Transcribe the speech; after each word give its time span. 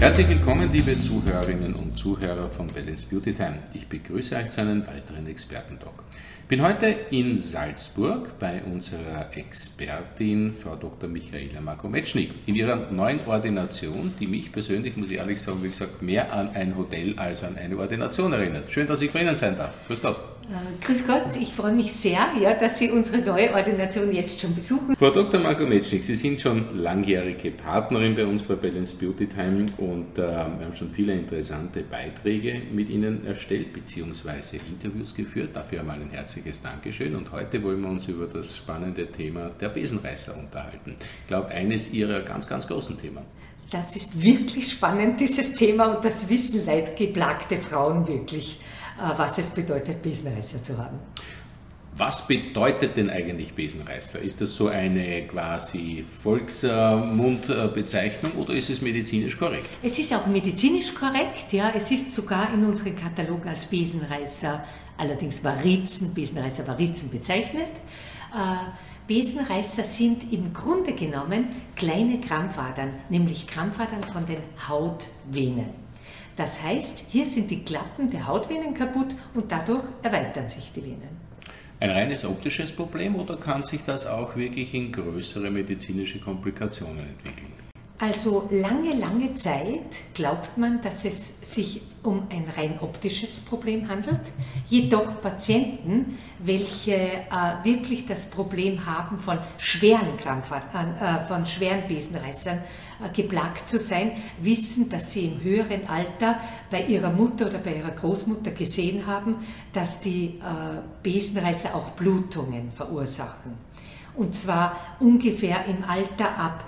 Herzlich 0.00 0.30
willkommen, 0.30 0.72
liebe 0.72 0.98
Zuhörerinnen 0.98 1.74
und 1.74 1.90
Zuhörer 1.90 2.48
von 2.48 2.66
Balance 2.68 3.06
Beauty 3.06 3.34
Time. 3.34 3.58
Ich 3.74 3.86
begrüße 3.86 4.34
euch 4.34 4.48
zu 4.48 4.62
einem 4.62 4.86
weiteren 4.86 5.26
Expertentalk. 5.26 6.02
Ich 6.40 6.48
bin 6.48 6.62
heute 6.62 6.86
in 7.10 7.36
Salzburg 7.36 8.38
bei 8.38 8.62
unserer 8.62 9.28
Expertin, 9.36 10.54
Frau 10.54 10.74
Dr. 10.76 11.06
Michaela 11.06 11.60
Markometschnik, 11.60 12.30
in 12.46 12.54
ihrer 12.54 12.90
neuen 12.90 13.20
Ordination, 13.26 14.10
die 14.18 14.26
mich 14.26 14.50
persönlich, 14.50 14.96
muss 14.96 15.10
ich 15.10 15.18
ehrlich 15.18 15.38
sagen, 15.38 15.62
wie 15.62 15.68
gesagt, 15.68 16.00
mehr 16.00 16.32
an 16.32 16.48
ein 16.54 16.78
Hotel 16.78 17.18
als 17.18 17.44
an 17.44 17.58
eine 17.58 17.76
Ordination 17.76 18.32
erinnert. 18.32 18.72
Schön, 18.72 18.86
dass 18.86 19.02
ich 19.02 19.12
bei 19.12 19.20
Ihnen 19.20 19.36
sein 19.36 19.58
darf. 19.58 19.74
Grüß 19.86 20.00
Gott. 20.00 20.16
Äh, 20.50 20.84
grüß 20.84 21.06
Gott, 21.06 21.36
ich 21.38 21.54
freue 21.54 21.72
mich 21.72 21.92
sehr, 21.92 22.26
ja, 22.40 22.54
dass 22.54 22.76
Sie 22.76 22.90
unsere 22.90 23.18
neue 23.18 23.54
Ordination 23.54 24.12
jetzt 24.12 24.40
schon 24.40 24.52
besuchen. 24.52 24.96
Frau 24.96 25.10
Dr. 25.10 25.38
Marco 25.38 25.64
Metschnik, 25.64 26.02
Sie 26.02 26.16
sind 26.16 26.40
schon 26.40 26.76
langjährige 26.76 27.52
Partnerin 27.52 28.16
bei 28.16 28.26
uns 28.26 28.42
bei 28.42 28.56
Balance 28.56 28.96
Beauty 28.96 29.28
Time 29.28 29.66
und 29.78 30.18
äh, 30.18 30.22
wir 30.22 30.64
haben 30.64 30.74
schon 30.74 30.90
viele 30.90 31.12
interessante 31.12 31.82
Beiträge 31.82 32.62
mit 32.72 32.88
Ihnen 32.88 33.24
erstellt 33.26 33.72
bzw. 33.72 34.58
Interviews 34.68 35.14
geführt. 35.14 35.50
Dafür 35.54 35.80
einmal 35.80 36.00
ein 36.00 36.10
herzliches 36.10 36.60
Dankeschön 36.60 37.14
und 37.14 37.30
heute 37.30 37.62
wollen 37.62 37.82
wir 37.82 37.88
uns 37.88 38.08
über 38.08 38.26
das 38.26 38.56
spannende 38.56 39.06
Thema 39.06 39.50
der 39.60 39.68
Besenreißer 39.68 40.36
unterhalten. 40.36 40.96
Ich 41.22 41.28
glaube, 41.28 41.48
eines 41.50 41.92
Ihrer 41.92 42.22
ganz, 42.22 42.48
ganz 42.48 42.66
großen 42.66 42.98
Themen. 42.98 43.22
Das 43.70 43.94
ist 43.94 44.20
wirklich 44.20 44.68
spannend, 44.68 45.20
dieses 45.20 45.54
Thema, 45.54 45.94
und 45.94 46.04
das 46.04 46.28
wissen 46.28 46.66
leidgeplagte 46.66 47.58
Frauen 47.58 48.08
wirklich. 48.08 48.58
Äh, 49.00 49.16
was 49.16 49.38
es 49.38 49.48
bedeutet, 49.50 50.02
Besenreißer 50.02 50.60
zu 50.62 50.76
haben. 50.76 50.98
Was 51.96 52.26
bedeutet 52.26 52.96
denn 52.96 53.08
eigentlich 53.10 53.54
Besenreißer? 53.54 54.18
Ist 54.20 54.40
das 54.40 54.54
so 54.54 54.68
eine 54.68 55.26
quasi 55.26 56.04
Volksmundbezeichnung 56.22 58.32
oder 58.38 58.54
ist 58.54 58.70
es 58.70 58.80
medizinisch 58.80 59.36
korrekt? 59.36 59.68
Es 59.82 59.98
ist 59.98 60.14
auch 60.14 60.24
medizinisch 60.26 60.94
korrekt, 60.94 61.52
ja. 61.52 61.72
Es 61.74 61.90
ist 61.90 62.12
sogar 62.12 62.54
in 62.54 62.64
unserem 62.64 62.94
Katalog 62.94 63.44
als 63.46 63.66
Besenreißer, 63.66 64.64
allerdings 64.96 65.42
Varizen, 65.44 66.14
Besenreißer 66.14 66.68
Varizen 66.68 67.10
bezeichnet. 67.10 67.72
Äh, 68.32 68.70
Besenreißer 69.06 69.82
sind 69.82 70.32
im 70.32 70.54
Grunde 70.54 70.92
genommen 70.92 71.48
kleine 71.74 72.20
Krampfadern, 72.20 72.94
nämlich 73.08 73.46
Krampfadern 73.46 74.04
von 74.04 74.24
den 74.24 74.38
Hautvenen. 74.68 75.79
Das 76.40 76.62
heißt, 76.62 77.04
hier 77.10 77.26
sind 77.26 77.50
die 77.50 77.62
Klappen 77.64 78.08
der 78.08 78.26
Hautvenen 78.26 78.72
kaputt 78.72 79.14
und 79.34 79.52
dadurch 79.52 79.84
erweitern 80.02 80.48
sich 80.48 80.72
die 80.74 80.82
Venen. 80.82 81.20
Ein 81.80 81.90
reines 81.90 82.24
optisches 82.24 82.72
Problem 82.72 83.14
oder 83.16 83.36
kann 83.36 83.62
sich 83.62 83.82
das 83.84 84.06
auch 84.06 84.34
wirklich 84.36 84.72
in 84.72 84.90
größere 84.90 85.50
medizinische 85.50 86.18
Komplikationen 86.18 87.00
entwickeln? 87.10 87.69
Also 88.00 88.48
lange, 88.50 88.94
lange 88.94 89.34
Zeit 89.34 90.14
glaubt 90.14 90.56
man, 90.56 90.80
dass 90.80 91.04
es 91.04 91.42
sich 91.42 91.82
um 92.02 92.22
ein 92.30 92.46
rein 92.56 92.78
optisches 92.80 93.40
Problem 93.40 93.90
handelt. 93.90 94.22
Jedoch 94.70 95.20
Patienten, 95.20 96.18
welche 96.38 96.94
äh, 96.94 97.62
wirklich 97.62 98.06
das 98.06 98.30
Problem 98.30 98.86
haben, 98.86 99.18
von 99.18 99.38
schweren, 99.58 100.16
Krampfadern, 100.16 100.96
äh, 100.96 101.26
von 101.26 101.44
schweren 101.44 101.86
Besenreißern 101.88 102.62
äh, 103.04 103.10
geplagt 103.14 103.68
zu 103.68 103.78
sein, 103.78 104.12
wissen, 104.40 104.88
dass 104.88 105.12
sie 105.12 105.26
im 105.26 105.42
höheren 105.42 105.86
Alter 105.86 106.40
bei 106.70 106.86
ihrer 106.86 107.10
Mutter 107.10 107.48
oder 107.48 107.58
bei 107.58 107.74
ihrer 107.76 107.90
Großmutter 107.90 108.52
gesehen 108.52 109.06
haben, 109.06 109.46
dass 109.74 110.00
die 110.00 110.38
äh, 110.38 110.80
Besenreißer 111.02 111.74
auch 111.74 111.90
Blutungen 111.90 112.72
verursachen. 112.74 113.58
Und 114.14 114.34
zwar 114.34 114.96
ungefähr 115.00 115.66
im 115.66 115.84
Alter 115.84 116.38
ab 116.38 116.64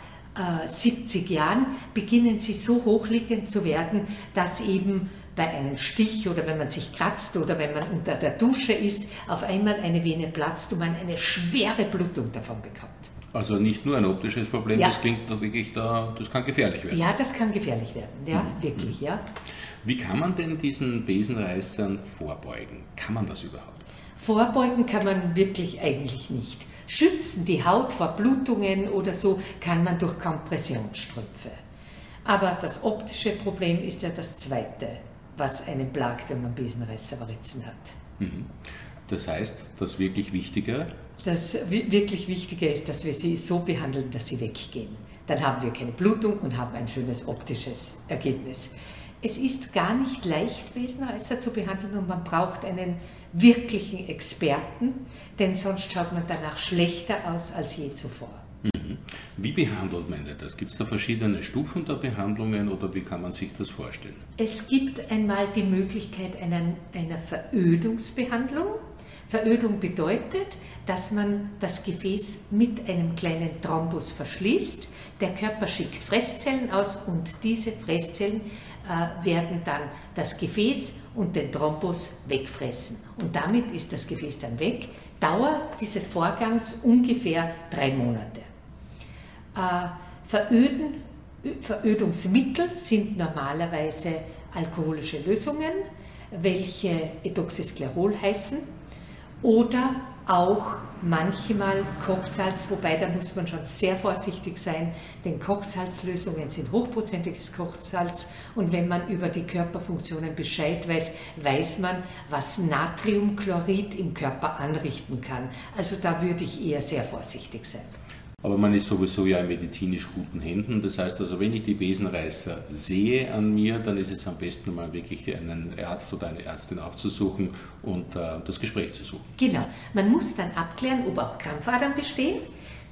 70 0.67 1.31
äh, 1.31 1.35
Jahren 1.35 1.67
beginnen 1.93 2.39
sie 2.39 2.55
so 2.55 2.85
hochliegend 2.85 3.48
zu 3.48 3.65
werden, 3.65 4.07
dass 4.35 4.67
eben 4.67 5.11
bei 5.37 5.48
einem 5.48 5.77
Stich 5.77 6.29
oder 6.29 6.47
wenn 6.47 6.59
man 6.59 6.69
sich 6.69 6.93
kratzt 6.93 7.37
oder 7.37 7.59
wenn 7.59 7.73
man 7.73 7.85
unter 7.91 8.15
der 8.15 8.33
Dusche 8.33 8.73
ist, 8.73 9.11
auf 9.29 9.42
einmal 9.42 9.77
eine 9.77 10.05
Vene 10.05 10.29
platzt 10.29 10.73
und 10.73 10.79
man 10.79 10.95
eine 10.95 11.17
schwere 11.17 11.85
Blutung 11.85 12.31
davon 12.33 12.61
bekommt. 12.61 12.91
Also 13.33 13.57
nicht 13.57 13.87
nur 13.87 13.97
ein 13.97 14.05
optisches 14.05 14.47
Problem, 14.47 14.79
ja. 14.79 14.89
das 14.89 15.01
klingt 15.01 15.31
doch 15.31 15.41
wirklich 15.41 15.73
da, 15.73 16.15
das 16.19 16.31
kann 16.31 16.45
gefährlich 16.45 16.85
werden. 16.85 16.98
Ja, 16.98 17.15
das 17.15 17.33
kann 17.33 17.51
gefährlich 17.51 17.95
werden, 17.95 18.27
ja, 18.27 18.42
mhm. 18.42 18.63
wirklich, 18.63 19.01
ja. 19.01 19.21
Wie 19.85 19.97
kann 19.97 20.19
man 20.19 20.35
denn 20.37 20.59
diesen 20.59 21.07
Besenreißern 21.07 21.98
vorbeugen? 22.19 22.85
Kann 22.95 23.15
man 23.15 23.27
das 23.27 23.42
überhaupt? 23.42 23.83
Vorbeugen 24.19 24.85
kann 24.85 25.05
man 25.05 25.35
wirklich 25.35 25.81
eigentlich 25.81 26.29
nicht. 26.29 26.59
Schützen 26.92 27.47
die 27.47 27.64
Haut 27.64 27.91
vor 27.91 28.08
Blutungen 28.08 28.91
oder 28.91 29.14
so 29.14 29.41
kann 29.61 29.83
man 29.83 29.98
durch 29.98 30.19
Kompressionsstrümpfe. 30.19 31.48
Aber 32.23 32.58
das 32.61 32.85
optische 32.85 33.30
Problem 33.30 33.83
ist 33.83 34.03
ja 34.03 34.11
das 34.11 34.36
zweite, 34.36 34.98
was 35.39 35.67
einen 35.67 35.91
plagt, 35.91 36.29
wenn 36.29 36.42
man 36.42 36.55
Besenreißervarizen 36.55 37.64
hat. 37.64 37.73
Mhm. 38.19 38.45
Das 39.08 39.27
heißt, 39.27 39.57
das 39.79 39.98
wirklich 39.98 40.35
Wichtige? 40.35 40.86
Das 41.25 41.57
wirklich 41.70 42.29
Wichtige 42.29 42.69
ist, 42.69 42.86
dass 42.91 43.07
wir 43.07 43.14
sie 43.14 43.39
so 43.39 43.61
behandeln, 43.61 44.11
dass 44.11 44.27
sie 44.27 44.39
weggehen. 44.39 44.95
Dann 45.27 45.41
haben 45.41 45.63
wir 45.63 45.73
keine 45.73 45.92
Blutung 45.92 46.41
und 46.41 46.59
haben 46.59 46.74
ein 46.74 46.89
schönes 46.89 47.27
optisches 47.27 48.01
Ergebnis. 48.09 48.74
Es 49.25 49.39
ist 49.39 49.73
gar 49.73 49.95
nicht 49.95 50.25
leicht, 50.25 50.75
Besenreißer 50.75 51.39
zu 51.39 51.53
behandeln 51.53 51.97
und 51.97 52.09
man 52.09 52.25
braucht 52.25 52.65
einen 52.65 52.97
wirklichen 53.33 54.09
Experten, 54.09 55.07
denn 55.39 55.55
sonst 55.55 55.93
schaut 55.93 56.13
man 56.13 56.25
danach 56.27 56.59
schlechter 56.59 57.33
aus 57.33 57.53
als 57.53 57.77
je 57.77 57.95
zuvor. 57.95 58.43
Mhm. 58.65 58.99
Wie 59.37 59.53
behandelt 59.53 60.11
man 60.11 60.27
das? 60.39 60.57
Gibt 60.57 60.73
es 60.73 60.79
da 60.79 60.85
verschiedene 60.85 61.41
Stufen 61.45 61.85
der 61.85 61.95
Behandlungen 61.95 62.69
oder 62.69 62.93
wie 62.95 63.01
kann 63.01 63.23
man 63.23 63.31
sich 63.31 63.53
das 63.57 63.71
vorstellen? 63.71 64.17
Es 64.37 64.69
gibt 64.69 65.11
einmal 65.11 65.47
die 65.55 65.63
Möglichkeit 65.63 66.41
einer, 66.43 66.75
einer 66.93 67.19
Verödungsbehandlung. 67.19 68.67
Verödung 69.33 69.81
bedeutet, 69.81 70.59
dass 70.85 71.11
man 71.11 71.53
das 71.59 71.83
Gefäß 71.83 72.48
mit 72.51 72.87
einem 72.87 73.17
kleinen 73.17 73.63
Thrombus 73.63 74.13
verschließt. 74.13 74.87
Der 75.23 75.33
Körper 75.33 75.67
schickt 75.67 76.05
Fresszellen 76.05 76.70
aus 76.70 76.98
und 77.07 77.31
diese 77.42 77.73
Fresszellen 77.73 78.42
äh, 78.87 79.25
werden 79.25 79.63
dann 79.65 79.81
das 80.15 80.37
Gefäß 80.37 80.97
und 81.15 81.35
den 81.35 81.51
Thrombus 81.51 82.19
wegfressen. 82.27 82.98
Und 83.23 83.35
damit 83.35 83.71
ist 83.71 83.91
das 83.95 84.07
Gefäß 84.07 84.41
dann 84.41 84.59
weg. 84.59 84.89
Dauer 85.19 85.63
dieses 85.81 86.09
Vorgangs 86.09 86.81
ungefähr 86.83 87.55
drei 87.71 87.91
Monate. 87.91 88.42
Äh, 89.57 89.89
Veröden, 90.29 91.05
Verödungsmittel 91.63 92.77
sind 92.77 93.17
normalerweise 93.17 94.13
alkoholische 94.55 95.21
Lösungen, 95.21 95.73
welche 96.31 97.13
Edoxysklerol 97.25 98.15
heißen, 98.21 98.59
oder 99.42 99.97
auch 100.27 100.77
manchmal 101.03 101.85
Kochsalz, 102.07 102.70
wobei 102.70 102.97
da 102.97 103.08
muss 103.08 103.35
man 103.35 103.47
schon 103.47 103.64
sehr 103.64 103.97
vorsichtig 103.97 104.57
sein, 104.57 104.95
denn 105.25 105.41
Kochsalzlösungen 105.41 106.48
sind 106.48 106.70
hochprozentiges 106.70 107.53
Kochsalz 107.53 108.29
und 108.55 108.73
wenn 108.73 108.86
man 108.86 109.08
über 109.08 109.29
die 109.29 109.42
Körperfunktionen 109.42 110.36
Bescheid 110.36 110.89
weiß, 110.89 111.13
weiß 111.42 111.80
man, 111.80 111.97
was 112.30 112.58
Natriumchlorid 112.58 113.98
im 113.98 114.14
Körper 114.14 114.61
anrichten 114.61 115.20
kann. 115.20 115.48
Also 115.77 115.97
da 116.01 116.23
würde 116.23 116.45
ich 116.45 116.64
eher 116.64 116.83
sehr 116.83 117.03
vorsichtig 117.03 117.67
sein. 117.67 117.83
Aber 118.42 118.58
man 118.58 118.75
ist 118.75 118.86
sowieso 118.86 119.25
ja 119.25 119.39
in 119.39 119.48
medizinisch 119.48 120.08
guten 120.14 120.41
Händen. 120.41 120.83
Das 120.83 120.98
heißt 120.98 121.20
also, 121.20 121.39
wenn 121.39 121.53
ich 121.53 121.63
die 121.63 121.75
Besenreißer 121.75 122.58
sehe 122.73 123.33
an 123.33 123.55
mir, 123.55 123.79
dann 123.79 123.97
ist 123.98 124.11
es 124.11 124.27
am 124.27 124.36
besten 124.36 124.75
mal 124.75 124.92
wirklich 124.92 125.33
einen 125.35 125.75
Arzt 125.79 126.13
oder 126.13 126.29
eine 126.29 126.45
Ärztin 126.45 126.80
aufzusuchen 126.80 127.51
und 127.83 128.17
äh, 128.17 128.41
das 128.44 128.58
Gespräch 128.58 128.94
zu 128.94 129.05
suchen. 129.05 129.25
Genau. 129.37 129.67
Man 129.94 130.11
muss 130.11 130.35
dann 130.35 130.50
abklären, 130.56 131.05
ob 131.06 131.19
auch 131.19 131.39
Krampfadern 131.39 131.94
bestehen 131.94 132.41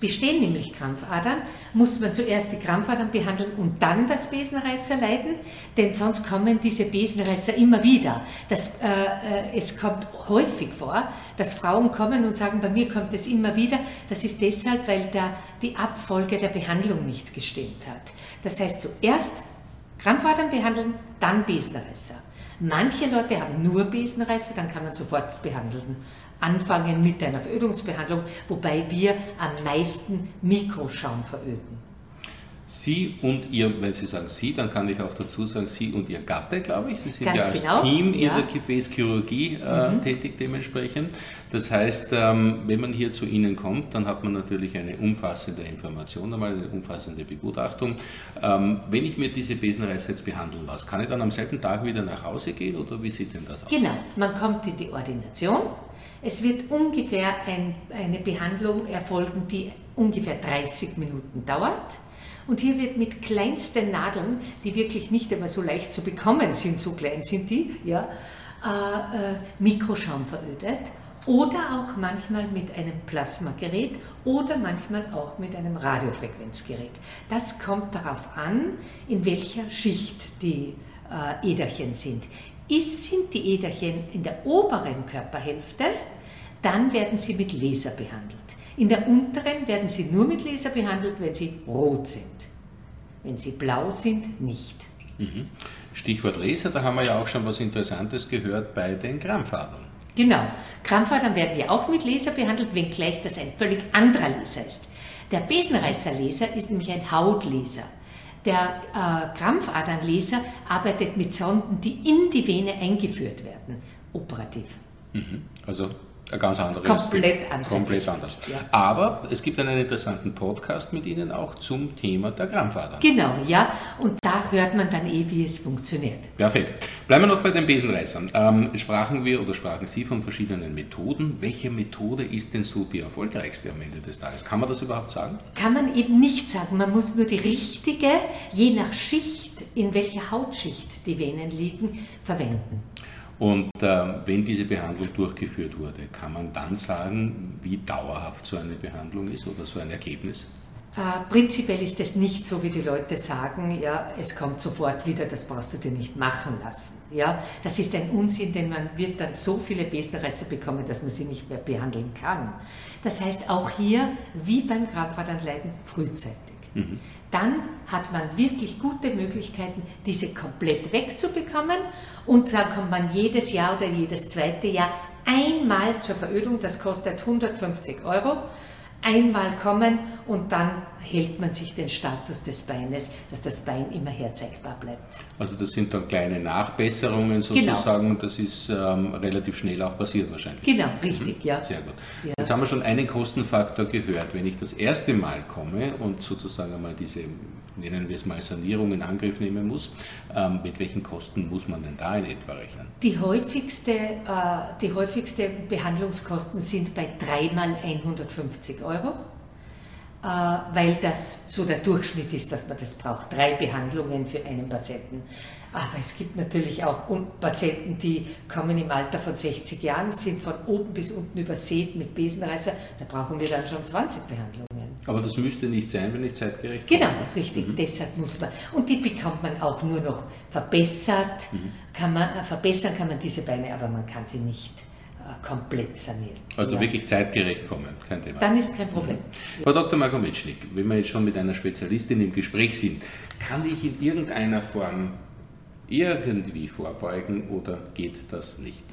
bestehen 0.01 0.41
nämlich 0.41 0.73
Krampfadern, 0.73 1.43
muss 1.75 2.01
man 2.01 2.15
zuerst 2.15 2.51
die 2.51 2.57
Krampfadern 2.57 3.11
behandeln 3.11 3.53
und 3.59 3.81
dann 3.83 4.09
das 4.09 4.31
Besenreißer 4.31 4.97
leiden, 4.97 5.37
denn 5.77 5.93
sonst 5.93 6.27
kommen 6.27 6.59
diese 6.61 6.87
Besenreißer 6.87 7.55
immer 7.55 7.83
wieder. 7.83 8.23
Das, 8.49 8.83
äh, 8.83 8.87
äh, 8.89 9.57
es 9.57 9.79
kommt 9.79 10.07
häufig 10.29 10.71
vor, 10.73 11.09
dass 11.37 11.55
Frauen 11.55 11.91
kommen 11.91 12.25
und 12.25 12.37
sagen, 12.37 12.61
bei 12.61 12.71
mir 12.71 12.89
kommt 12.89 13.13
es 13.13 13.27
immer 13.27 13.55
wieder. 13.55 13.79
Das 14.09 14.25
ist 14.25 14.41
deshalb, 14.41 14.89
weil 14.89 15.11
da 15.13 15.35
die 15.61 15.77
Abfolge 15.77 16.39
der 16.39 16.49
Behandlung 16.49 17.05
nicht 17.05 17.35
gestimmt 17.35 17.87
hat. 17.87 18.13
Das 18.43 18.59
heißt, 18.59 18.81
zuerst 18.81 19.45
Krampfadern 19.99 20.51
behandeln, 20.51 20.95
dann 21.21 21.45
Besenreißer. 21.45 22.15
Manche 22.59 23.07
Leute 23.07 23.41
haben 23.41 23.63
nur 23.63 23.85
Besenreißer, 23.85 24.55
dann 24.55 24.71
kann 24.71 24.85
man 24.85 24.95
sofort 24.95 25.43
behandeln 25.43 25.97
anfangen 26.41 27.03
mit 27.03 27.23
einer 27.23 27.41
Verödungsbehandlung, 27.41 28.23
wobei 28.49 28.85
wir 28.89 29.15
am 29.39 29.63
meisten 29.65 30.29
Mikroschaum 30.43 31.23
veröden. 31.25 31.91
Sie 32.73 33.17
und 33.23 33.51
Ihr, 33.51 33.83
wenn 33.83 33.93
Sie 33.93 34.07
sagen 34.07 34.29
Sie, 34.29 34.55
dann 34.55 34.71
kann 34.71 34.89
ich 34.89 35.01
auch 35.01 35.13
dazu 35.13 35.45
sagen, 35.45 35.67
Sie 35.67 35.91
und 35.91 36.09
Ihr 36.09 36.21
Gatte, 36.21 36.61
glaube 36.61 36.93
ich. 36.93 37.01
Sie 37.01 37.11
sind 37.11 37.25
Ganz 37.27 37.39
ja 37.39 37.51
als 37.51 37.63
genau, 37.63 37.83
Team 37.83 38.15
in 38.15 38.21
ja. 38.21 38.35
der 38.37 38.45
Gefäßchirurgie 38.45 39.59
äh, 39.61 39.91
Mhm. 39.91 40.03
tätig 40.03 40.39
dementsprechend. 40.39 41.13
Das 41.51 41.69
heißt, 41.73 42.11
ähm, 42.13 42.61
wenn 42.69 42.81
man 42.81 42.93
hier 42.93 43.11
zu 43.11 43.25
Ihnen 43.27 43.57
kommt, 43.57 43.93
dann 43.93 44.07
hat 44.07 44.23
man 44.23 44.35
natürlich 44.35 44.79
eine 44.79 44.97
umfassende 44.99 45.63
Information, 45.63 46.33
einmal 46.33 46.53
eine 46.53 46.69
umfassende 46.69 47.25
Begutachtung. 47.25 47.97
Ähm, 48.41 48.79
wenn 48.89 49.05
ich 49.05 49.19
mir 49.19 49.33
diese 49.33 49.57
Besenreißer 49.57 50.11
jetzt 50.11 50.25
behandeln 50.25 50.65
lasse, 50.65 50.87
kann 50.87 51.01
ich 51.01 51.09
dann 51.09 51.23
am 51.23 51.33
selben 51.33 51.61
Tag 51.61 51.85
wieder 51.85 52.03
nach 52.03 52.23
Hause 52.23 52.53
gehen 52.53 52.77
oder 52.77 53.03
wie 53.03 53.11
sieht 53.11 53.35
denn 53.35 53.45
das 53.49 53.65
aus? 53.65 53.69
Genau, 53.69 53.95
man 54.15 54.33
kommt 54.39 54.65
in 54.69 54.77
die 54.77 54.93
Ordination. 54.93 55.57
Es 56.23 56.43
wird 56.43 56.71
ungefähr 56.71 57.35
ein, 57.47 57.75
eine 57.91 58.19
Behandlung 58.19 58.87
erfolgen, 58.87 59.47
die 59.49 59.73
ungefähr 59.97 60.37
30 60.37 60.97
Minuten 60.97 61.45
dauert. 61.47 61.95
Und 62.47 62.61
hier 62.61 62.79
wird 62.79 62.97
mit 62.97 63.23
kleinsten 63.23 63.91
Nadeln, 63.91 64.41
die 64.65 64.75
wirklich 64.75 65.11
nicht 65.11 65.31
immer 65.31 65.49
so 65.49 65.63
leicht 65.63 65.93
zu 65.93 66.03
bekommen 66.03 66.53
sind, 66.53 66.79
so 66.79 66.93
klein 66.93 67.23
sind 67.23 67.49
die, 67.49 67.77
ja, 67.85 68.09
äh, 68.65 69.33
äh, 69.33 69.37
Mikroschaum 69.59 70.27
verödet. 70.27 70.91
Oder 71.27 71.59
auch 71.79 71.97
manchmal 71.97 72.49
mit 72.49 72.77
einem 72.77 72.99
Plasmagerät 73.07 73.99
oder 74.25 74.57
manchmal 74.57 75.07
auch 75.13 75.39
mit 75.39 75.55
einem 75.55 75.77
Radiofrequenzgerät. 75.77 76.93
Das 77.29 77.59
kommt 77.59 77.95
darauf 77.95 78.37
an, 78.37 78.79
in 79.07 79.25
welcher 79.25 79.69
Schicht 79.69 80.43
die 80.43 80.75
äh, 81.11 81.47
Äderchen 81.47 81.93
sind. 81.93 82.25
Ist, 82.71 83.05
sind 83.05 83.35
die 83.35 83.55
Äderchen 83.55 84.05
in 84.13 84.23
der 84.23 84.47
oberen 84.47 85.05
Körperhälfte, 85.05 85.85
dann 86.63 86.93
werden 86.93 87.19
sie 87.19 87.35
mit 87.35 87.53
Laser 87.53 87.91
behandelt. 87.91 88.39
In 88.77 88.89
der 88.89 89.07
unteren 89.07 89.67
werden 89.67 89.89
sie 89.89 90.05
nur 90.05 90.27
mit 90.27 90.45
Laser 90.45 90.71
behandelt, 90.71 91.17
wenn 91.19 91.35
sie 91.35 91.53
rot 91.67 92.07
sind. 92.07 92.25
Wenn 93.25 93.37
sie 93.37 93.51
blau 93.51 93.91
sind, 93.91 94.41
nicht. 94.41 94.77
Mhm. 95.19 95.49
Stichwort 95.93 96.37
Laser, 96.37 96.71
da 96.71 96.83
haben 96.83 96.95
wir 96.97 97.05
ja 97.05 97.21
auch 97.21 97.29
schon 97.29 97.45
was 97.45 97.61
Interessantes 97.61 98.29
gehört 98.29 98.75
bei 98.75 98.95
den 98.95 99.19
Krampfadern. 99.19 99.85
Genau. 100.15 100.45
Krampfadern 100.83 101.35
werden 101.35 101.59
ja 101.59 101.69
auch 101.71 101.89
mit 101.89 102.05
Laser 102.05 102.31
behandelt, 102.31 102.75
wenngleich 102.75 103.21
das 103.23 103.37
ein 103.39 103.53
völlig 103.59 103.81
anderer 103.93 104.29
Laser 104.29 104.65
ist. 104.65 104.87
Der 105.31 105.41
Besenreißerlaser 105.41 106.55
ist 106.55 106.71
nämlich 106.71 106.91
ein 106.91 107.11
Hautlaser. 107.11 107.85
Der 108.45 108.83
äh, 108.95 109.39
Krampfadernlaser 109.39 110.41
arbeitet 110.69 111.17
mit 111.17 111.35
Sonden, 111.35 111.81
die 111.81 112.09
in 112.09 112.31
die 112.31 112.47
Vene 112.47 112.73
eingeführt 112.73 113.45
werden, 113.45 113.83
operativ. 114.13 114.67
Mhm. 115.13 115.43
Also 115.67 115.91
ein 116.33 116.39
ganz 116.39 116.61
anderes. 116.61 116.87
Komplett 116.87 117.51
anders. 117.51 117.69
Komplett 117.69 118.09
anders. 118.09 118.39
Ja. 118.47 118.59
Aber 118.71 119.23
es 119.31 119.43
gibt 119.43 119.59
einen 119.59 119.79
interessanten 119.79 120.35
Podcast 120.35 120.93
mit 120.93 121.07
Ihnen 121.07 121.33
auch 121.33 121.57
zum 121.57 121.97
Thema 121.97 122.31
der 122.31 122.47
Krampfadern. 122.47 123.01
Genau, 123.01 123.35
ja. 123.47 123.73
Und 123.99 124.19
da 124.23 124.45
hört 124.51 124.75
man 124.75 124.89
dann 124.91 125.07
eh, 125.07 125.25
wie 125.29 125.45
es 125.45 125.59
funktioniert. 125.59 126.37
Perfekt. 126.37 126.89
Bleiben 127.07 127.25
wir 127.25 127.35
noch 127.35 127.43
bei 127.43 127.51
den 127.51 127.67
Besenreißern. 127.67 128.31
Ähm, 128.35 128.71
sprachen 128.77 129.25
wir 129.25 129.41
oder 129.43 129.55
sprachen 129.55 129.87
Sie 129.87 130.05
von 130.05 130.23
verschiedenen 130.23 130.75
Methoden. 130.75 131.39
Welche 131.41 131.71
Methode 131.71 132.25
ist 132.25 132.55
denn 132.55 132.65
so 132.65 132.85
die 132.85 133.01
erfolgreichste 133.01 133.71
am 133.71 133.81
Ende 133.83 133.99
des 133.99 134.21
Tages? 134.21 134.45
Kann 134.45 134.61
man 134.61 134.69
das 134.69 134.83
überhaupt 134.83 135.11
sagen? 135.11 135.39
Kann 135.55 135.75
man 135.75 135.95
eben 135.95 136.21
nicht 136.21 136.49
sagen. 136.49 136.77
Man 136.77 136.93
muss 136.93 137.17
nur 137.17 137.27
die 137.27 137.39
richtige, 137.39 138.09
je 138.53 138.71
nach 138.71 138.93
Schicht, 138.93 139.53
in 139.75 139.93
welcher 139.95 140.31
Hautschicht 140.31 141.07
die 141.07 141.19
Venen 141.19 141.51
liegen, 141.51 142.07
verwenden. 142.25 142.83
Und 143.41 143.71
äh, 143.81 144.27
wenn 144.27 144.45
diese 144.45 144.67
Behandlung 144.67 145.09
durchgeführt 145.15 145.79
wurde, 145.79 146.03
kann 146.13 146.35
man 146.35 146.53
dann 146.53 146.77
sagen, 146.77 147.59
wie 147.63 147.79
dauerhaft 147.79 148.47
so 148.47 148.59
eine 148.59 148.75
Behandlung 148.75 149.29
ist 149.29 149.47
oder 149.47 149.65
so 149.65 149.81
ein 149.81 149.91
Ergebnis? 149.91 150.47
Äh, 150.95 151.21
prinzipiell 151.31 151.81
ist 151.83 151.99
es 152.01 152.17
nicht 152.17 152.45
so, 152.45 152.63
wie 152.63 152.69
die 152.69 152.83
Leute 152.83 153.17
sagen, 153.17 153.81
ja, 153.81 154.11
es 154.21 154.37
kommt 154.37 154.61
sofort 154.61 155.07
wieder, 155.07 155.25
das 155.25 155.47
brauchst 155.47 155.73
du 155.73 155.79
dir 155.79 155.91
nicht 155.91 156.17
machen 156.17 156.59
lassen. 156.63 156.99
Ja, 157.13 157.43
das 157.63 157.79
ist 157.79 157.95
ein 157.95 158.11
Unsinn, 158.11 158.53
denn 158.53 158.69
man 158.69 158.91
wird 158.97 159.19
dann 159.19 159.33
so 159.33 159.57
viele 159.57 159.85
Besenreißer 159.85 160.47
bekommen, 160.47 160.85
dass 160.87 161.01
man 161.01 161.11
sie 161.11 161.25
nicht 161.25 161.49
mehr 161.49 161.61
behandeln 161.61 162.13
kann. 162.21 162.53
Das 163.03 163.23
heißt, 163.25 163.49
auch 163.49 163.71
hier, 163.71 164.19
wie 164.45 164.61
beim 164.61 164.87
Krampfadernleiden, 164.93 165.71
frühzeitig. 165.87 166.50
Mhm. 166.75 166.99
Dann 167.31 167.55
hat 167.87 168.13
man 168.13 168.37
wirklich 168.37 168.79
gute 168.79 169.15
Möglichkeiten, 169.15 169.83
diese 170.07 170.35
komplett 170.35 170.93
wegzubekommen 170.93 171.79
und 172.27 172.53
dann 172.53 172.71
kommt 172.71 172.91
man 172.91 173.11
jedes 173.13 173.53
Jahr 173.53 173.77
oder 173.77 173.87
jedes 173.87 174.29
zweite 174.29 174.69
Jahr 174.69 174.91
einmal 175.25 175.97
zur 175.99 176.17
Verödung, 176.17 176.59
das 176.61 176.81
kostet 176.81 177.21
150 177.21 178.05
Euro, 178.05 178.39
einmal 179.03 179.57
kommen 179.57 179.99
und 180.27 180.51
dann 180.53 180.83
hält 181.03 181.41
man 181.41 181.53
sich 181.53 181.75
den 181.75 181.89
Status 181.89 182.43
des 182.43 182.63
Beines, 182.63 183.11
dass 183.31 183.43
das 183.43 183.61
Bein 183.61 183.91
immer 183.93 184.11
herzeigbar 184.11 184.77
bleibt. 184.81 185.03
Also 185.39 185.57
das 185.57 185.71
sind 185.71 185.93
dann 185.93 186.07
kleine 186.09 186.39
Nachbesserungen 186.41 187.41
Genau. 187.41 187.75
sozusagen. 187.75 188.19
Das 188.19 188.39
ist 188.39 188.69
ähm, 188.69 189.15
relativ 189.15 189.59
schnell 189.59 189.81
auch 189.83 189.97
passiert 189.97 190.31
wahrscheinlich. 190.31 190.63
Genau, 190.65 190.89
richtig, 191.03 191.45
ja. 191.45 191.61
Sehr 191.63 191.81
gut. 191.81 191.95
Ja. 192.25 192.35
Jetzt 192.39 192.51
haben 192.51 192.61
wir 192.61 192.67
schon 192.67 192.83
einen 192.83 193.07
Kostenfaktor 193.07 193.87
gehört. 193.87 194.35
Wenn 194.35 194.47
ich 194.47 194.57
das 194.59 194.73
erste 194.73 195.13
Mal 195.15 195.43
komme 195.49 195.95
und 195.97 196.23
sozusagen 196.23 196.73
einmal 196.75 196.95
diese, 196.95 197.21
nennen 197.77 198.09
wir 198.09 198.17
es 198.17 198.27
mal 198.27 198.41
Sanierung 198.41 198.93
in 198.93 199.03
Angriff 199.03 199.41
nehmen 199.41 199.67
muss, 199.69 199.91
ähm, 200.35 200.61
mit 200.63 200.79
welchen 200.79 201.03
Kosten 201.03 201.49
muss 201.49 201.67
man 201.69 201.83
denn 201.83 201.97
da 201.97 202.17
in 202.17 202.27
etwa 202.27 202.53
rechnen? 202.53 202.87
Die 203.03 203.19
häufigste, 203.19 203.93
äh, 203.93 204.19
die 204.81 204.93
häufigste 204.93 205.49
Behandlungskosten 205.69 206.61
sind 206.61 206.95
bei 206.95 207.09
dreimal 207.19 207.77
150 207.83 208.83
Euro, 208.83 209.15
weil 210.23 210.97
das 211.01 211.39
so 211.49 211.65
der 211.65 211.79
Durchschnitt 211.79 212.33
ist, 212.33 212.53
dass 212.53 212.69
man 212.69 212.77
das 212.79 212.95
braucht. 212.95 213.33
Drei 213.33 213.55
Behandlungen 213.55 214.27
für 214.27 214.45
einen 214.45 214.69
Patienten. 214.69 215.23
Aber 215.73 215.99
es 216.01 216.17
gibt 216.17 216.37
natürlich 216.37 216.83
auch 216.83 217.03
Patienten, 217.41 217.97
die 217.99 218.27
kommen 218.53 218.77
im 218.77 218.91
Alter 218.91 219.19
von 219.21 219.37
60 219.37 219.81
Jahren, 219.83 220.11
sind 220.11 220.43
von 220.43 220.55
oben 220.67 220.93
bis 220.93 221.13
unten 221.13 221.39
übersät 221.39 221.95
mit 221.95 222.13
Besenreißer. 222.15 222.73
Da 222.99 223.05
brauchen 223.05 223.39
wir 223.39 223.49
dann 223.49 223.65
schon 223.67 223.85
20 223.85 224.23
Behandlungen. 224.25 224.67
Aber 225.07 225.23
das 225.23 225.37
müsste 225.37 225.67
nicht 225.67 225.89
sein, 225.89 226.13
wenn 226.13 226.25
ich 226.25 226.35
zeitgerecht 226.35 226.87
Genau, 226.87 227.07
komme. 227.07 227.27
richtig. 227.37 227.77
Deshalb 227.77 228.17
muss 228.19 228.39
man. 228.41 228.51
Und 228.73 228.89
die 228.89 228.97
bekommt 228.97 229.43
man 229.43 229.61
auch 229.63 229.83
nur 229.83 230.01
noch 230.01 230.25
verbessert. 230.51 231.49
Kann 231.95 232.13
man, 232.13 232.29
äh, 232.37 232.45
verbessern 232.45 232.97
kann 232.99 233.09
man 233.09 233.19
diese 233.19 233.43
Beine, 233.43 233.73
aber 233.73 233.89
man 233.89 234.05
kann 234.07 234.27
sie 234.27 234.39
nicht 234.39 234.73
äh, 234.81 234.90
komplett 235.43 235.99
sanieren. 235.99 236.37
Also 236.57 236.75
Ja. 236.75 236.81
wirklich 236.81 237.07
zeitgerecht 237.07 237.69
kommen, 237.69 237.89
kein 238.09 238.23
Thema. 238.23 238.41
Dann 238.41 238.57
ist 238.59 238.77
kein 238.77 238.89
Problem. 238.89 239.19
Frau 239.63 239.73
Dr. 239.73 239.99
Markometschnik, 239.99 240.57
wenn 240.75 240.87
wir 240.89 240.97
jetzt 240.97 241.09
schon 241.09 241.25
mit 241.25 241.37
einer 241.37 241.55
Spezialistin 241.55 242.21
im 242.21 242.33
Gespräch 242.33 242.79
sind, 242.79 243.03
kann 243.39 243.65
ich 243.71 243.85
in 243.85 244.01
irgendeiner 244.01 244.63
Form 244.63 245.13
irgendwie 245.89 246.69
vorbeugen 246.69 247.49
oder 247.51 247.79
geht 247.95 248.15
das 248.31 248.59
nicht? 248.59 248.85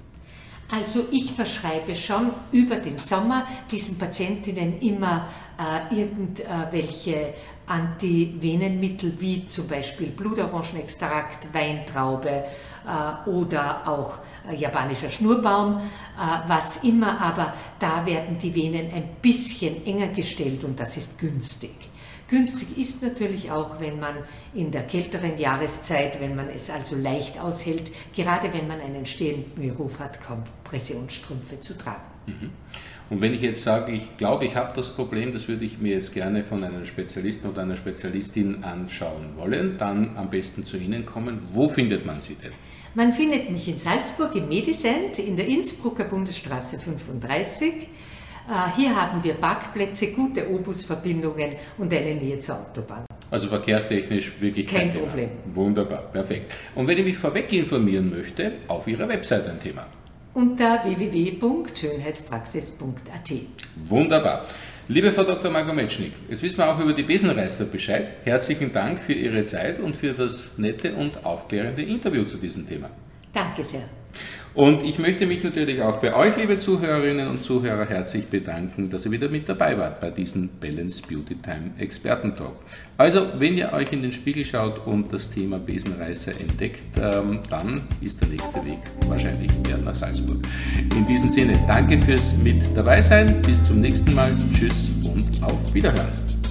Also 0.70 1.06
ich 1.12 1.32
verschreibe 1.32 1.96
schon 1.96 2.32
über 2.52 2.76
den 2.76 2.98
Sommer 2.98 3.48
diesen 3.72 3.98
Patientinnen 3.98 4.80
immer 4.82 5.30
äh, 5.58 5.96
irgendwelche 5.96 7.34
Antivenenmittel 7.68 9.14
wie 9.20 9.46
zum 9.46 9.68
Beispiel 9.68 10.08
Blutorangenextrakt, 10.08 11.54
Weintraube 11.54 12.30
äh, 12.86 13.30
oder 13.30 13.88
auch 13.88 14.20
japanischer 14.54 15.10
Schnurbaum, 15.10 15.78
äh, 15.78 16.50
was 16.50 16.84
immer, 16.84 17.20
aber 17.20 17.54
da 17.80 18.06
werden 18.06 18.38
die 18.40 18.54
Venen 18.54 18.92
ein 18.94 19.10
bisschen 19.22 19.86
enger 19.86 20.08
gestellt 20.08 20.64
und 20.64 20.80
das 20.80 20.98
ist 20.98 21.20
günstig. 21.20 21.72
Günstig 22.30 22.78
ist 22.78 23.02
natürlich 23.02 23.52
auch, 23.52 23.80
wenn 23.80 24.00
man 24.00 24.16
in 24.54 24.70
der 24.72 24.84
kälteren 24.84 25.38
Jahreszeit, 25.38 26.20
wenn 26.20 26.36
man 26.36 26.50
es 26.50 26.70
also 26.70 26.96
leicht 26.96 27.40
aushält, 27.40 27.92
gerade 28.14 28.52
wenn 28.52 28.68
man 28.68 28.82
einen 28.82 29.06
stehenden 29.06 29.56
Beruf 29.56 30.00
hat, 30.00 30.20
Kompressionsstrümpfe 30.22 31.62
zu 31.62 31.78
tragen. 31.78 32.17
Und 33.10 33.22
wenn 33.22 33.34
ich 33.34 33.42
jetzt 33.42 33.64
sage, 33.64 33.94
ich 33.94 34.18
glaube, 34.18 34.46
ich 34.46 34.56
habe 34.56 34.74
das 34.76 34.90
Problem, 34.94 35.32
das 35.34 35.48
würde 35.48 35.64
ich 35.64 35.78
mir 35.80 35.94
jetzt 35.94 36.14
gerne 36.14 36.44
von 36.44 36.64
einem 36.64 36.86
Spezialisten 36.86 37.48
oder 37.50 37.62
einer 37.62 37.78
Spezialistin 37.78 38.64
anschauen 38.66 39.30
wollen, 39.38 39.78
dann 39.78 40.18
am 40.18 40.30
besten 40.30 40.66
zu 40.66 40.76
Ihnen 40.78 41.06
kommen. 41.06 41.40
Wo 41.54 41.70
findet 41.70 42.06
man 42.06 42.20
Sie 42.20 42.36
denn? 42.36 42.52
Man 42.96 43.14
findet 43.14 43.50
mich 43.50 43.68
in 43.70 43.78
Salzburg 43.78 44.36
im 44.36 44.50
Medicent 44.50 45.20
in 45.20 45.38
der 45.38 45.48
Innsbrucker 45.48 46.04
Bundesstraße 46.04 46.80
35. 46.80 47.68
Äh, 47.74 47.86
Hier 48.76 48.96
haben 48.96 49.24
wir 49.24 49.36
Parkplätze, 49.36 50.12
gute 50.12 50.50
Obusverbindungen 50.52 51.52
und 51.78 51.94
eine 51.94 52.16
Nähe 52.16 52.40
zur 52.40 52.56
Autobahn. 52.56 53.06
Also 53.30 53.48
verkehrstechnisch 53.48 54.32
wirklich 54.42 54.68
kein, 54.68 54.88
Kein 54.88 54.92
Thema. 54.94 55.06
Problem. 55.08 55.30
Wunderbar, 55.54 56.02
perfekt. 56.12 56.54
Und 56.76 56.88
wenn 56.88 56.98
ich 56.98 57.04
mich 57.06 57.18
vorweg 57.18 57.52
informieren 57.54 58.10
möchte, 58.10 58.54
auf 58.68 58.88
Ihrer 58.88 59.08
Website 59.08 59.48
ein 59.48 59.60
Thema. 59.62 59.86
Unter 60.38 60.86
www.schönheitspraxis.at. 60.86 63.32
Wunderbar. 63.88 64.46
Liebe 64.88 65.12
Frau 65.12 65.24
Dr. 65.24 65.50
Margometschnik, 65.50 66.12
jetzt 66.30 66.44
wissen 66.44 66.60
wir 66.60 66.72
auch 66.72 66.80
über 66.80 66.94
die 66.94 67.02
Besenreißer 67.02 67.66
Bescheid. 67.66 68.08
Herzlichen 68.24 68.72
Dank 68.72 69.02
für 69.02 69.14
Ihre 69.14 69.46
Zeit 69.46 69.80
und 69.80 69.98
für 69.98 70.14
das 70.14 70.60
nette 70.60 70.94
und 70.94 71.26
aufklärende 71.26 71.82
Interview 71.82 72.24
zu 72.26 72.38
diesem 72.38 72.70
Thema. 72.70 72.92
Danke 73.34 73.64
sehr. 73.64 73.90
Und 74.58 74.82
ich 74.82 74.98
möchte 74.98 75.28
mich 75.28 75.44
natürlich 75.44 75.84
auch 75.84 75.98
bei 75.98 76.16
euch, 76.16 76.36
liebe 76.36 76.58
Zuhörerinnen 76.58 77.28
und 77.28 77.44
Zuhörer, 77.44 77.86
herzlich 77.86 78.26
bedanken, 78.26 78.90
dass 78.90 79.06
ihr 79.06 79.12
wieder 79.12 79.30
mit 79.30 79.48
dabei 79.48 79.78
wart 79.78 80.02
bei 80.02 80.10
diesem 80.10 80.50
Balance 80.60 81.00
Beauty 81.08 81.36
Time 81.36 81.74
Expertentalk. 81.78 82.54
Also, 82.98 83.22
wenn 83.38 83.56
ihr 83.56 83.72
euch 83.72 83.94
in 83.94 84.02
den 84.02 84.12
Spiegel 84.12 84.44
schaut 84.44 84.88
und 84.88 85.14
das 85.14 85.30
Thema 85.30 85.60
Besenreißer 85.60 86.32
entdeckt, 86.32 86.98
ähm, 87.00 87.42
dann 87.52 87.80
ist 88.02 88.20
der 88.20 88.30
nächste 88.30 88.66
Weg 88.66 88.80
wahrscheinlich 89.08 89.52
eher 89.70 89.78
nach 89.78 89.96
Salzburg. 89.96 90.42
In 90.96 91.06
diesem 91.06 91.30
Sinne, 91.30 91.64
danke 91.68 92.02
fürs 92.02 92.34
mit 92.38 92.64
dabei 92.76 93.00
sein. 93.00 93.40
Bis 93.44 93.64
zum 93.64 93.80
nächsten 93.80 94.16
Mal. 94.16 94.32
Tschüss 94.58 94.90
und 95.06 95.44
auf 95.44 95.72
Wiederhören. 95.76 96.47